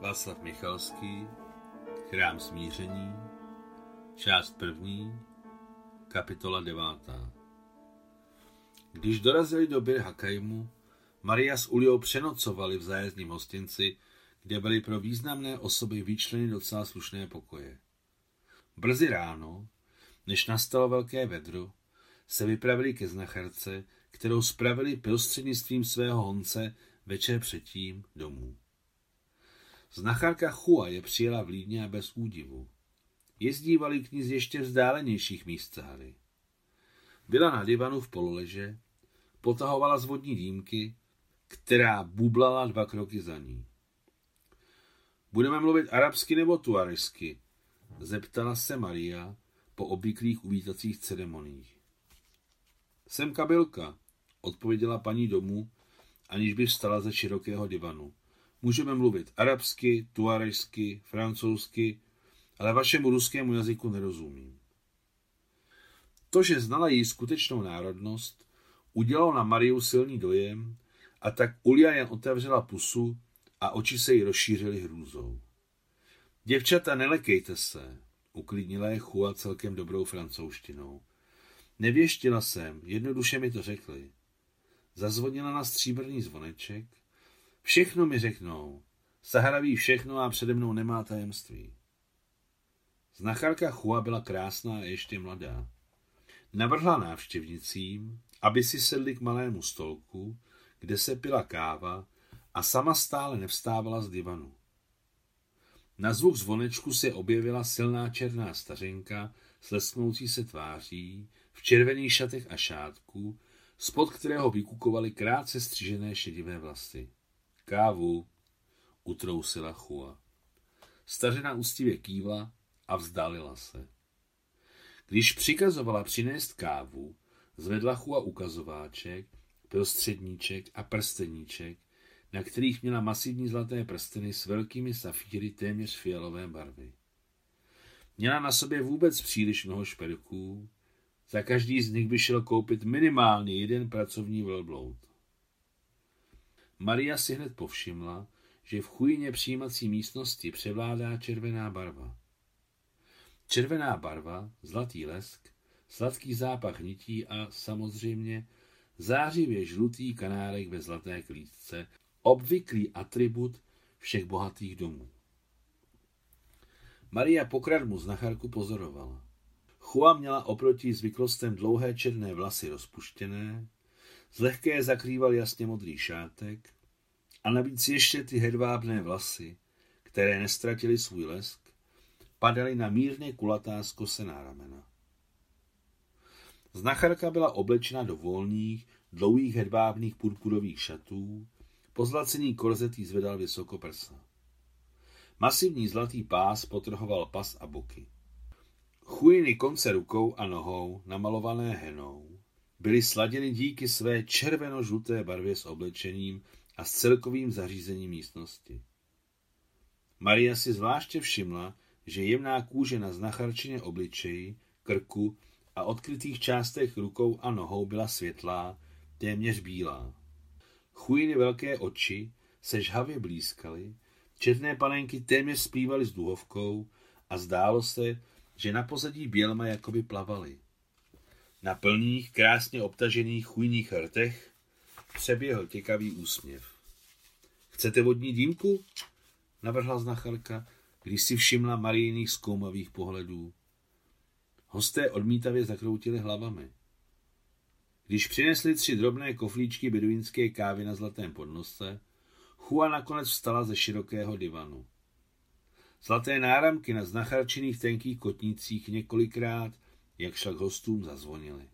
Václav 0.00 0.42
Michalský, 0.42 1.26
Chrám 2.10 2.40
smíření, 2.40 3.12
část 4.16 4.58
první, 4.58 5.20
kapitola 6.08 6.60
devátá. 6.60 7.32
Když 8.92 9.20
dorazili 9.20 9.66
do 9.66 9.80
Bir 9.80 9.98
Hakaimu, 9.98 10.70
Maria 11.22 11.56
s 11.56 11.66
Uliou 11.66 11.98
přenocovali 11.98 12.78
v 12.78 12.82
zájezdním 12.82 13.28
hostinci, 13.28 13.96
kde 14.42 14.60
byly 14.60 14.80
pro 14.80 15.00
významné 15.00 15.58
osoby 15.58 16.02
vyčleny 16.02 16.48
docela 16.48 16.84
slušné 16.84 17.26
pokoje. 17.26 17.78
Brzy 18.76 19.08
ráno, 19.08 19.68
než 20.26 20.46
nastalo 20.46 20.88
velké 20.88 21.26
vedro, 21.26 21.72
se 22.28 22.46
vypravili 22.46 22.94
ke 22.94 23.08
znacharce, 23.08 23.84
kterou 24.10 24.42
spravili 24.42 24.96
prostřednictvím 24.96 25.84
svého 25.84 26.22
honce 26.22 26.76
večer 27.06 27.40
předtím 27.40 28.04
domů. 28.16 28.56
Znacharka 29.92 30.50
Chua 30.50 30.88
je 30.88 31.02
přijela 31.02 31.42
v 31.42 31.48
Lídně 31.48 31.84
a 31.84 31.88
bez 31.88 32.16
údivu. 32.16 32.68
Jezdívali 33.40 34.00
k 34.00 34.12
ní 34.12 34.22
z 34.22 34.30
ještě 34.30 34.60
vzdálenějších 34.60 35.46
míst 35.46 35.74
Sahary. 35.74 36.14
Byla 37.28 37.50
na 37.50 37.64
divanu 37.64 38.00
v 38.00 38.08
pololeže, 38.08 38.78
potahovala 39.40 39.98
z 39.98 40.04
vodní 40.04 40.36
dýmky, 40.36 40.94
která 41.48 42.02
bublala 42.02 42.66
dva 42.66 42.86
kroky 42.86 43.20
za 43.20 43.38
ní. 43.38 43.66
Budeme 45.32 45.60
mluvit 45.60 45.88
arabsky 45.92 46.34
nebo 46.34 46.58
tuaresky? 46.58 47.38
Zeptala 48.00 48.54
se 48.54 48.76
Maria 48.76 49.36
po 49.74 49.86
obvyklých 49.86 50.44
uvítacích 50.44 50.98
ceremoniích. 50.98 51.78
Jsem 53.08 53.32
kabylka, 53.32 53.98
odpověděla 54.40 54.98
paní 54.98 55.28
domů, 55.28 55.70
aniž 56.28 56.54
by 56.54 56.66
vstala 56.66 57.00
ze 57.00 57.12
širokého 57.12 57.66
divanu. 57.66 58.14
Můžeme 58.62 58.94
mluvit 58.94 59.32
arabsky, 59.36 60.08
tuarežsky, 60.12 61.02
francouzsky, 61.04 62.00
ale 62.58 62.72
vašemu 62.72 63.10
ruskému 63.10 63.54
jazyku 63.54 63.88
nerozumím. 63.88 64.58
To, 66.30 66.42
že 66.42 66.60
znala 66.60 66.88
její 66.88 67.04
skutečnou 67.04 67.62
národnost, 67.62 68.46
udělalo 68.92 69.34
na 69.34 69.42
Mariu 69.42 69.80
silný 69.80 70.18
dojem 70.18 70.76
a 71.20 71.30
tak 71.30 71.50
Ulia 71.62 71.92
jen 71.92 72.08
otevřela 72.10 72.62
pusu 72.62 73.16
a 73.60 73.70
oči 73.70 73.98
se 73.98 74.14
jí 74.14 74.22
rozšířily 74.22 74.80
hrůzou. 74.80 75.40
Děvčata, 76.44 76.94
nelekejte 76.94 77.56
se, 77.56 77.98
uklidnila 78.32 78.88
je 78.88 78.98
Chua 78.98 79.34
celkem 79.34 79.74
dobrou 79.74 80.04
francouzštinou. 80.04 81.00
Nevěštila 81.78 82.40
jsem, 82.40 82.80
jednoduše 82.84 83.38
mi 83.38 83.50
to 83.50 83.62
řekli. 83.62 84.10
Zazvonila 84.94 85.52
na 85.52 85.64
stříbrný 85.64 86.22
zvoneček. 86.22 86.86
Všechno 87.62 88.06
mi 88.06 88.18
řeknou. 88.18 88.82
Sahara 89.22 89.60
ví 89.60 89.76
všechno 89.76 90.18
a 90.18 90.30
přede 90.30 90.54
mnou 90.54 90.72
nemá 90.72 91.04
tajemství. 91.04 91.72
Znacharka 93.16 93.70
Chua 93.70 94.00
byla 94.00 94.20
krásná 94.20 94.76
a 94.76 94.84
ještě 94.84 95.18
mladá. 95.18 95.68
Navrhla 96.52 96.98
návštěvnicím, 96.98 98.20
aby 98.42 98.64
si 98.64 98.80
sedli 98.80 99.14
k 99.14 99.20
malému 99.20 99.62
stolku, 99.62 100.38
kde 100.78 100.98
se 100.98 101.16
pila 101.16 101.42
káva 101.42 102.06
a 102.54 102.62
sama 102.62 102.94
stále 102.94 103.38
nevstávala 103.38 104.02
z 104.02 104.10
divanu. 104.10 104.54
Na 105.98 106.12
zvuk 106.12 106.36
zvonečku 106.36 106.92
se 106.92 107.12
objevila 107.12 107.64
silná 107.64 108.08
černá 108.08 108.54
stařenka 108.54 109.34
s 109.60 109.70
lesknoucí 109.70 110.28
se 110.28 110.44
tváří, 110.44 111.28
v 111.52 111.62
červených 111.62 112.12
šatech 112.12 112.46
a 112.50 112.56
šátku, 112.56 113.38
spod 113.78 114.12
kterého 114.12 114.50
vykukovaly 114.50 115.10
krátce 115.10 115.60
střížené 115.60 116.14
šedivé 116.14 116.58
vlasy. 116.58 117.08
Kávu, 117.70 118.26
utrousila 119.04 119.72
Chua. 119.72 120.18
Stařena 121.06 121.52
ústivě 121.52 121.96
kývla 121.96 122.52
a 122.88 122.96
vzdálila 122.96 123.56
se. 123.56 123.88
Když 125.06 125.32
přikazovala 125.32 126.04
přinést 126.04 126.52
kávu, 126.52 127.16
zvedla 127.56 127.94
Chua 127.94 128.18
ukazováček, 128.18 129.26
prostředníček 129.68 130.66
a 130.74 130.82
prsteníček, 130.82 131.78
na 132.32 132.42
kterých 132.42 132.82
měla 132.82 133.00
masivní 133.00 133.48
zlaté 133.48 133.84
prsteny 133.84 134.32
s 134.32 134.46
velkými 134.46 134.94
safíry 134.94 135.50
téměř 135.50 135.96
fialové 135.96 136.48
barvy. 136.48 136.92
Měla 138.18 138.40
na 138.40 138.52
sobě 138.52 138.82
vůbec 138.82 139.20
příliš 139.20 139.64
mnoho 139.64 139.84
šperků, 139.84 140.68
za 141.28 141.42
každý 141.42 141.82
z 141.82 141.92
nich 141.92 142.08
by 142.08 142.18
šel 142.18 142.42
koupit 142.42 142.84
minimálně 142.84 143.60
jeden 143.60 143.90
pracovní 143.90 144.42
velbloud. 144.42 145.09
Maria 146.82 147.16
si 147.16 147.34
hned 147.34 147.56
povšimla, 147.56 148.26
že 148.64 148.82
v 148.82 148.86
chujně 148.86 149.32
přijímací 149.32 149.88
místnosti 149.88 150.50
převládá 150.50 151.16
červená 151.16 151.70
barva. 151.70 152.16
Červená 153.46 153.96
barva, 153.96 154.50
zlatý 154.62 155.06
lesk, 155.06 155.48
sladký 155.88 156.34
zápach 156.34 156.80
nití 156.80 157.26
a 157.26 157.46
samozřejmě 157.50 158.46
zářivě 158.98 159.64
žlutý 159.64 160.14
kanárek 160.14 160.68
ve 160.68 160.80
zlaté 160.80 161.22
klíčce, 161.22 161.86
obvyklý 162.22 162.90
atribut 162.90 163.60
všech 163.98 164.24
bohatých 164.24 164.76
domů. 164.76 165.08
Maria 167.10 167.44
pokradmu 167.44 167.98
znacharku 167.98 168.48
pozorovala. 168.48 169.24
Chua 169.78 170.18
měla 170.18 170.44
oproti 170.44 170.94
zvyklostem 170.94 171.54
dlouhé 171.54 171.94
černé 171.94 172.34
vlasy 172.34 172.68
rozpuštěné, 172.68 173.68
zlehké 174.32 174.82
zakrýval 174.82 175.34
jasně 175.34 175.66
modrý 175.66 175.98
šátek 175.98 176.70
a 177.44 177.50
navíc 177.50 177.88
ještě 177.88 178.24
ty 178.24 178.38
hedvábné 178.38 179.02
vlasy, 179.02 179.56
které 180.02 180.38
nestratily 180.38 180.98
svůj 180.98 181.24
lesk, 181.24 181.60
padaly 182.38 182.74
na 182.74 182.88
mírně 182.88 183.32
kulatá 183.32 183.82
skosená 183.82 184.42
ramena. 184.42 184.86
Znacharka 186.72 187.30
byla 187.30 187.52
oblečena 187.52 188.02
do 188.02 188.16
volných, 188.16 188.86
dlouhých 189.12 189.54
hedvábných 189.54 190.14
purpurových 190.14 190.80
šatů, 190.80 191.46
pozlacený 191.92 192.54
korzet 192.54 192.98
jí 192.98 193.04
zvedal 193.04 193.38
vysoko 193.38 193.78
prsa. 193.78 194.24
Masivní 195.40 195.88
zlatý 195.88 196.24
pás 196.24 196.66
potrhoval 196.66 197.26
pas 197.26 197.56
a 197.60 197.66
boky. 197.66 198.06
Chujiny 199.04 199.54
konce 199.54 199.92
rukou 199.92 200.34
a 200.34 200.46
nohou, 200.46 201.02
namalované 201.06 201.70
henou, 201.70 202.29
byly 202.80 203.02
sladěny 203.02 203.50
díky 203.50 203.88
své 203.88 204.22
červeno-žluté 204.22 205.24
barvě 205.24 205.56
s 205.56 205.66
oblečením 205.66 206.42
a 206.76 206.84
s 206.84 206.92
celkovým 206.92 207.52
zařízením 207.52 208.10
místnosti. 208.10 208.82
Maria 210.20 210.56
si 210.56 210.72
zvláště 210.72 211.20
všimla, 211.20 211.74
že 212.06 212.22
jemná 212.24 212.62
kůže 212.62 212.98
na 212.98 213.12
znacharčině 213.12 213.82
obličeji, 213.82 214.56
krku 214.82 215.36
a 215.76 215.84
odkrytých 215.84 216.40
částech 216.40 216.96
rukou 216.96 217.38
a 217.42 217.50
nohou 217.50 217.86
byla 217.86 218.08
světlá, 218.08 218.78
téměř 219.18 219.60
bílá. 219.60 220.14
Chujiny 220.92 221.34
velké 221.34 221.78
oči 221.78 222.32
se 222.62 222.82
žhavě 222.82 223.20
blízkaly, 223.20 223.94
četné 224.38 224.76
panenky 224.76 225.20
téměř 225.20 225.60
zpívaly 225.60 226.04
s 226.04 226.12
duhovkou 226.12 226.88
a 227.30 227.38
zdálo 227.38 227.82
se, 227.82 228.22
že 228.56 228.72
na 228.72 228.82
pozadí 228.82 229.28
bělma 229.28 229.66
jakoby 229.66 230.02
plavaly. 230.02 230.58
Na 231.62 231.74
plných, 231.74 232.32
krásně 232.32 232.82
obtažených 232.82 233.46
chujných 233.46 233.92
rtech 233.92 234.50
přeběhl 235.14 235.66
těkavý 235.66 236.12
úsměv. 236.12 236.64
Chcete 237.70 238.02
vodní 238.02 238.32
dýmku? 238.32 238.84
Navrhla 239.62 239.98
znacharka, 239.98 240.66
když 241.02 241.22
si 241.22 241.36
všimla 241.36 241.76
Marijných 241.76 242.30
zkoumavých 242.30 242.90
pohledů. 242.90 243.52
Hosté 244.68 245.10
odmítavě 245.10 245.64
zakroutili 245.64 246.18
hlavami. 246.18 246.70
Když 248.06 248.26
přinesli 248.26 248.74
tři 248.74 248.96
drobné 248.96 249.34
koflíčky 249.34 249.90
beduínské 249.90 250.48
kávy 250.48 250.84
na 250.84 250.94
zlatém 250.94 251.32
podnose, 251.32 252.00
Chua 252.70 252.88
nakonec 252.88 253.28
vstala 253.28 253.64
ze 253.64 253.76
širokého 253.76 254.36
divanu. 254.36 254.86
Zlaté 256.02 256.38
náramky 256.38 256.94
na 256.94 257.04
znacharčených 257.04 257.78
tenkých 257.78 258.18
kotnících 258.18 258.88
několikrát, 258.88 259.72
jak 260.20 260.34
však 260.34 260.56
hostům 260.56 261.04
zazvonily. 261.04 261.68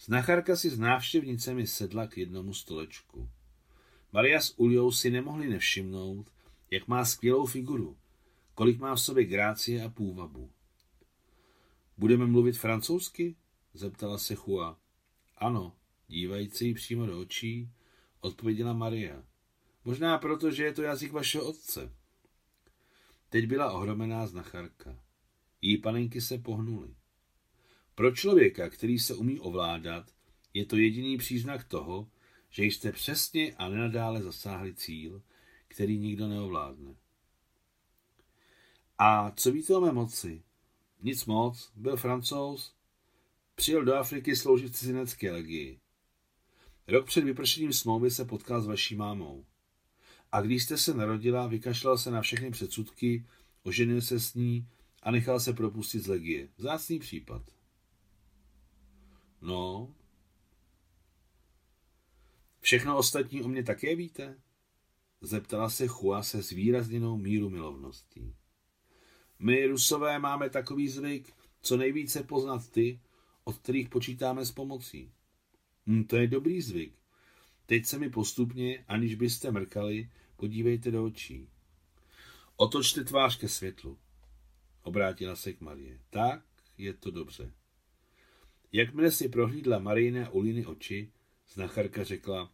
Znacharka 0.00 0.56
si 0.56 0.70
s 0.70 0.78
návštěvnicemi 0.78 1.66
sedla 1.66 2.06
k 2.06 2.18
jednomu 2.18 2.54
stolečku. 2.54 3.30
Maria 4.12 4.40
s 4.40 4.58
Uliou 4.58 4.92
si 4.92 5.10
nemohli 5.10 5.48
nevšimnout, 5.48 6.30
jak 6.70 6.88
má 6.88 7.04
skvělou 7.04 7.46
figuru, 7.46 7.96
kolik 8.54 8.78
má 8.78 8.94
v 8.94 9.00
sobě 9.00 9.24
grácie 9.24 9.84
a 9.84 9.88
půvabu. 9.88 10.50
Budeme 11.98 12.26
mluvit 12.26 12.58
francouzsky? 12.58 13.36
zeptala 13.74 14.18
se 14.18 14.34
Chua. 14.34 14.78
Ano, 15.36 15.76
dívající 16.08 16.66
jí 16.66 16.74
přímo 16.74 17.06
do 17.06 17.20
očí, 17.20 17.70
odpověděla 18.20 18.72
Maria. 18.72 19.24
Možná 19.84 20.18
proto, 20.18 20.50
že 20.50 20.64
je 20.64 20.72
to 20.72 20.82
jazyk 20.82 21.12
vašeho 21.12 21.44
otce. 21.44 21.92
Teď 23.28 23.46
byla 23.46 23.72
ohromená 23.72 24.26
znacharka. 24.26 24.98
Její 25.62 25.78
panenky 25.78 26.20
se 26.20 26.38
pohnuly. 26.38 26.94
Pro 28.00 28.10
člověka, 28.10 28.68
který 28.68 28.98
se 28.98 29.14
umí 29.14 29.40
ovládat, 29.40 30.14
je 30.54 30.66
to 30.66 30.76
jediný 30.76 31.18
příznak 31.18 31.64
toho, 31.64 32.10
že 32.50 32.64
jste 32.64 32.92
přesně 32.92 33.54
a 33.54 33.68
nenadále 33.68 34.22
zasáhli 34.22 34.74
cíl, 34.74 35.22
který 35.68 35.98
nikdo 35.98 36.28
neovládne. 36.28 36.94
A 38.98 39.30
co 39.30 39.52
víte 39.52 39.76
o 39.76 39.80
mé 39.80 39.92
moci? 39.92 40.42
Nic 41.02 41.24
moc, 41.24 41.72
byl 41.76 41.96
francouz, 41.96 42.74
přijel 43.54 43.84
do 43.84 43.94
Afriky 43.94 44.36
sloužit 44.36 44.72
v 44.72 44.76
cizinecké 44.76 45.32
legii. 45.32 45.80
Rok 46.88 47.06
před 47.06 47.24
vypršením 47.24 47.72
smlouvy 47.72 48.10
se 48.10 48.24
potkal 48.24 48.62
s 48.62 48.66
vaší 48.66 48.96
mámou. 48.96 49.44
A 50.32 50.40
když 50.40 50.64
jste 50.64 50.78
se 50.78 50.94
narodila, 50.94 51.46
vykašlal 51.46 51.98
se 51.98 52.10
na 52.10 52.22
všechny 52.22 52.50
předsudky, 52.50 53.26
oženil 53.62 54.02
se 54.02 54.20
s 54.20 54.34
ní 54.34 54.68
a 55.02 55.10
nechal 55.10 55.40
se 55.40 55.52
propustit 55.52 55.98
z 55.98 56.06
legie. 56.06 56.48
Vzácný 56.56 56.98
případ. 56.98 57.59
No. 59.40 59.94
Všechno 62.60 62.96
ostatní 62.96 63.42
o 63.42 63.48
mě 63.48 63.62
také 63.62 63.96
víte? 63.96 64.40
Zeptala 65.20 65.70
se 65.70 65.86
Chua 65.86 66.22
se 66.22 66.42
zvýrazněnou 66.42 67.16
míru 67.16 67.50
milovností. 67.50 68.34
My, 69.38 69.66
Rusové, 69.66 70.18
máme 70.18 70.50
takový 70.50 70.88
zvyk, 70.88 71.34
co 71.62 71.76
nejvíce 71.76 72.22
poznat 72.22 72.70
ty, 72.70 73.00
od 73.44 73.58
kterých 73.58 73.88
počítáme 73.88 74.44
s 74.44 74.52
pomocí. 74.52 75.12
Hm, 75.86 76.04
to 76.04 76.16
je 76.16 76.26
dobrý 76.26 76.60
zvyk. 76.60 76.94
Teď 77.66 77.86
se 77.86 77.98
mi 77.98 78.10
postupně, 78.10 78.84
aniž 78.88 79.14
byste 79.14 79.50
mrkali, 79.50 80.10
podívejte 80.36 80.90
do 80.90 81.04
očí. 81.04 81.48
Otočte 82.56 83.04
tvář 83.04 83.38
ke 83.38 83.48
světlu. 83.48 83.98
Obrátila 84.82 85.36
se 85.36 85.52
k 85.52 85.60
Marie. 85.60 85.98
Tak 86.10 86.42
je 86.78 86.94
to 86.94 87.10
dobře. 87.10 87.52
Jakmile 88.72 89.10
si 89.10 89.28
prohlídla 89.28 89.78
Marijné 89.78 90.30
Uliny 90.30 90.66
oči, 90.66 91.12
znacharka 91.48 92.04
řekla, 92.04 92.52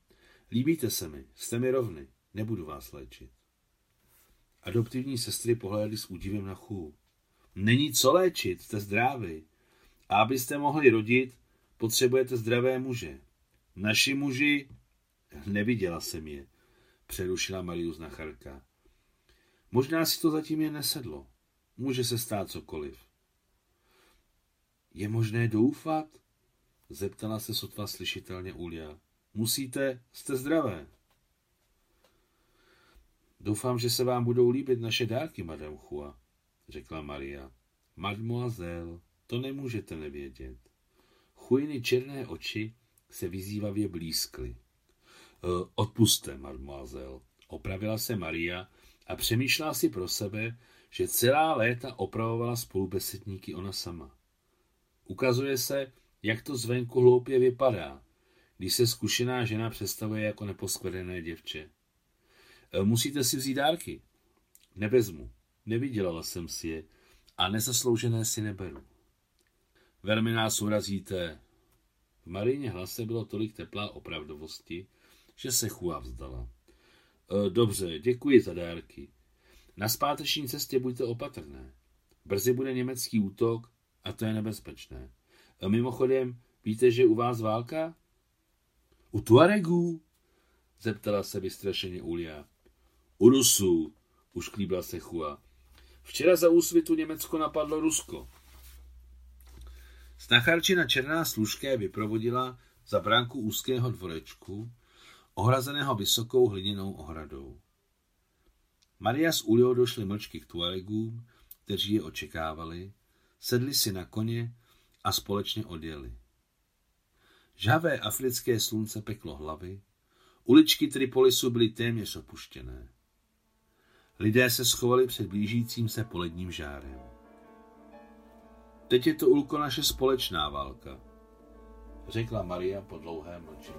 líbíte 0.51 0.91
se 0.91 1.09
mi, 1.09 1.25
jste 1.35 1.59
mi 1.59 1.71
rovny, 1.71 2.09
nebudu 2.35 2.67
vás 2.67 2.93
léčit. 2.93 3.31
Adoptivní 4.63 5.19
sestry 5.19 5.55
pohlédly 5.55 5.97
s 5.97 6.11
údivem 6.11 6.47
na 6.47 6.55
chů. 6.55 6.95
Není 7.55 7.93
co 7.93 8.13
léčit, 8.13 8.63
jste 8.63 8.81
zdraví. 8.81 9.45
A 10.09 10.23
abyste 10.23 10.59
mohli 10.59 10.91
rodit, 10.91 11.39
potřebujete 11.77 12.37
zdravé 12.37 12.79
muže. 12.79 13.21
Naši 13.77 14.15
muži... 14.15 14.69
Neviděla 15.47 16.01
jsem 16.01 16.27
je, 16.29 16.47
přerušila 17.07 17.63
Marius 17.63 17.99
Nacharka. 17.99 18.63
Možná 19.71 20.05
si 20.05 20.21
to 20.21 20.31
zatím 20.31 20.61
jen 20.61 20.73
nesedlo. 20.73 21.27
Může 21.77 22.05
se 22.05 22.19
stát 22.19 22.51
cokoliv. 22.51 22.99
Je 24.97 25.09
možné 25.09 25.49
doufat? 25.49 26.07
Zeptala 26.89 27.39
se 27.39 27.55
sotva 27.55 27.87
slyšitelně 27.87 28.53
Ulia. 28.53 28.99
Musíte, 29.35 30.03
jste 30.13 30.37
zdravé. 30.37 30.87
Doufám, 33.41 33.79
že 33.79 33.91
se 33.91 34.05
vám 34.05 34.25
budou 34.25 34.51
líbit 34.51 34.81
naše 34.81 35.07
dárky, 35.07 35.43
madame 35.43 35.77
Chua, 35.77 36.19
řekla 36.69 37.03
Maria. 37.03 37.53
Mademoiselle, 37.97 39.01
to 39.27 39.39
nemůžete 39.39 39.97
nevědět. 39.97 40.59
Chujiny 41.35 41.83
černé 41.83 42.27
oči 42.27 42.75
se 43.11 43.29
vyzývavě 43.29 43.89
blízkly. 43.89 44.51
E, 44.51 44.57
odpuste, 45.75 46.39
mademoiselle, 46.39 47.21
opravila 47.49 47.99
se 47.99 48.17
Maria 48.17 48.69
a 49.07 49.17
přemýšlela 49.17 49.75
si 49.75 49.89
pro 49.89 50.09
sebe, 50.09 50.59
že 50.91 51.09
celá 51.09 51.55
léta 51.55 51.99
opravovala 51.99 52.57
spolubesedníky 52.57 53.55
ona 53.55 53.73
sama. 53.73 54.17
Ukazuje 55.07 55.59
se, 55.59 55.93
jak 56.23 56.43
to 56.43 56.57
zvenku 56.57 57.01
hloupě 57.01 57.39
vypadá, 57.39 58.03
když 58.59 58.75
se 58.75 58.87
zkušená 58.87 59.45
žena 59.45 59.71
představuje 59.71 60.23
jako 60.25 60.45
neposkvrněné 60.45 61.23
děvče. 61.23 61.71
E, 62.73 62.83
musíte 62.83 63.25
si 63.25 63.37
vzít 63.37 63.55
dárky. 63.55 64.03
Nevezmu. 64.77 65.31
Nevydělala 65.67 66.23
jsem 66.23 66.49
si 66.49 66.69
je 66.69 66.85
a 67.39 67.49
nezasloužené 67.49 68.25
si 68.25 68.43
neberu. 68.43 68.85
Velmi 70.03 70.33
nás 70.33 70.63
urazíte. 70.63 71.41
V 72.23 72.27
Marině 72.27 72.71
hlase 72.71 73.07
bylo 73.07 73.25
tolik 73.25 73.57
teplá 73.57 73.91
opravdovosti, 73.91 74.87
že 75.37 75.53
se 75.53 75.69
chua 75.69 75.99
vzdala. 75.99 76.49
E, 77.31 77.51
dobře, 77.51 77.99
děkuji 77.99 78.41
za 78.41 78.55
dárky. 78.55 79.09
Na 79.77 79.89
zpáteční 79.89 80.49
cestě 80.49 80.79
buďte 80.79 81.05
opatrné. 81.05 81.75
Brzy 82.25 82.53
bude 82.53 82.75
německý 82.75 83.21
útok 83.21 83.76
a 84.07 84.13
to 84.13 84.25
je 84.25 84.33
nebezpečné. 84.33 85.11
A 85.63 85.69
mimochodem, 85.69 86.41
víte, 86.65 86.91
že 86.91 87.05
u 87.05 87.15
vás 87.15 87.41
válka? 87.41 87.95
U 89.11 89.21
Tuaregů? 89.21 90.01
Zeptala 90.81 91.23
se 91.23 91.41
vystrašeně 91.41 92.03
Ulia. 92.03 92.45
U 93.19 93.29
Rusů, 93.29 93.95
už 94.33 94.49
klíbla 94.49 94.83
se 94.83 94.99
Chua. 94.99 95.43
Včera 96.03 96.37
za 96.37 96.49
úsvitu 96.49 96.95
Německo 96.95 97.39
napadlo 97.39 97.81
Rusko. 97.81 98.29
Snacharčina 100.19 100.87
černá 100.87 101.25
služké 101.25 101.77
vyprovodila 101.77 102.59
za 102.87 103.01
bránku 103.01 103.41
úzkého 103.41 103.91
dvorečku, 103.91 104.71
ohrazeného 105.35 105.95
vysokou 105.95 106.49
hliněnou 106.49 106.93
ohradou. 106.93 107.61
Maria 108.99 109.33
s 109.33 109.43
Uliou 109.43 109.75
došli 109.75 110.05
mlčky 110.05 110.41
k 110.41 110.47
Tuaregům, 110.47 111.27
kteří 111.65 111.93
je 111.93 112.03
očekávali, 112.03 112.93
sedli 113.47 113.75
si 113.75 113.93
na 113.93 114.05
koně 114.05 114.55
a 115.05 115.13
společně 115.13 115.67
odjeli. 115.67 116.13
Žhavé 117.57 117.99
africké 117.99 118.61
slunce 118.61 119.03
peklo 119.03 119.37
hlavy, 119.37 119.81
uličky 120.45 120.89
Tripolisu 120.89 121.51
byly 121.51 121.69
téměř 121.69 122.17
opuštěné. 122.17 122.89
Lidé 124.19 124.51
se 124.51 124.65
schovali 124.65 125.07
před 125.07 125.27
blížícím 125.27 125.89
se 125.89 126.05
poledním 126.05 126.53
žárem. 126.53 127.01
Teď 128.89 129.07
je 129.07 129.15
to, 129.15 129.29
Ulko, 129.29 129.59
naše 129.59 129.83
společná 129.83 130.49
válka, 130.49 131.01
řekla 132.09 132.43
Maria 132.43 132.81
po 132.83 132.99
dlouhém 132.99 133.45
mlčení. 133.45 133.79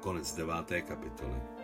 Konec 0.00 0.34
deváté 0.34 0.82
kapitoly. 0.82 1.61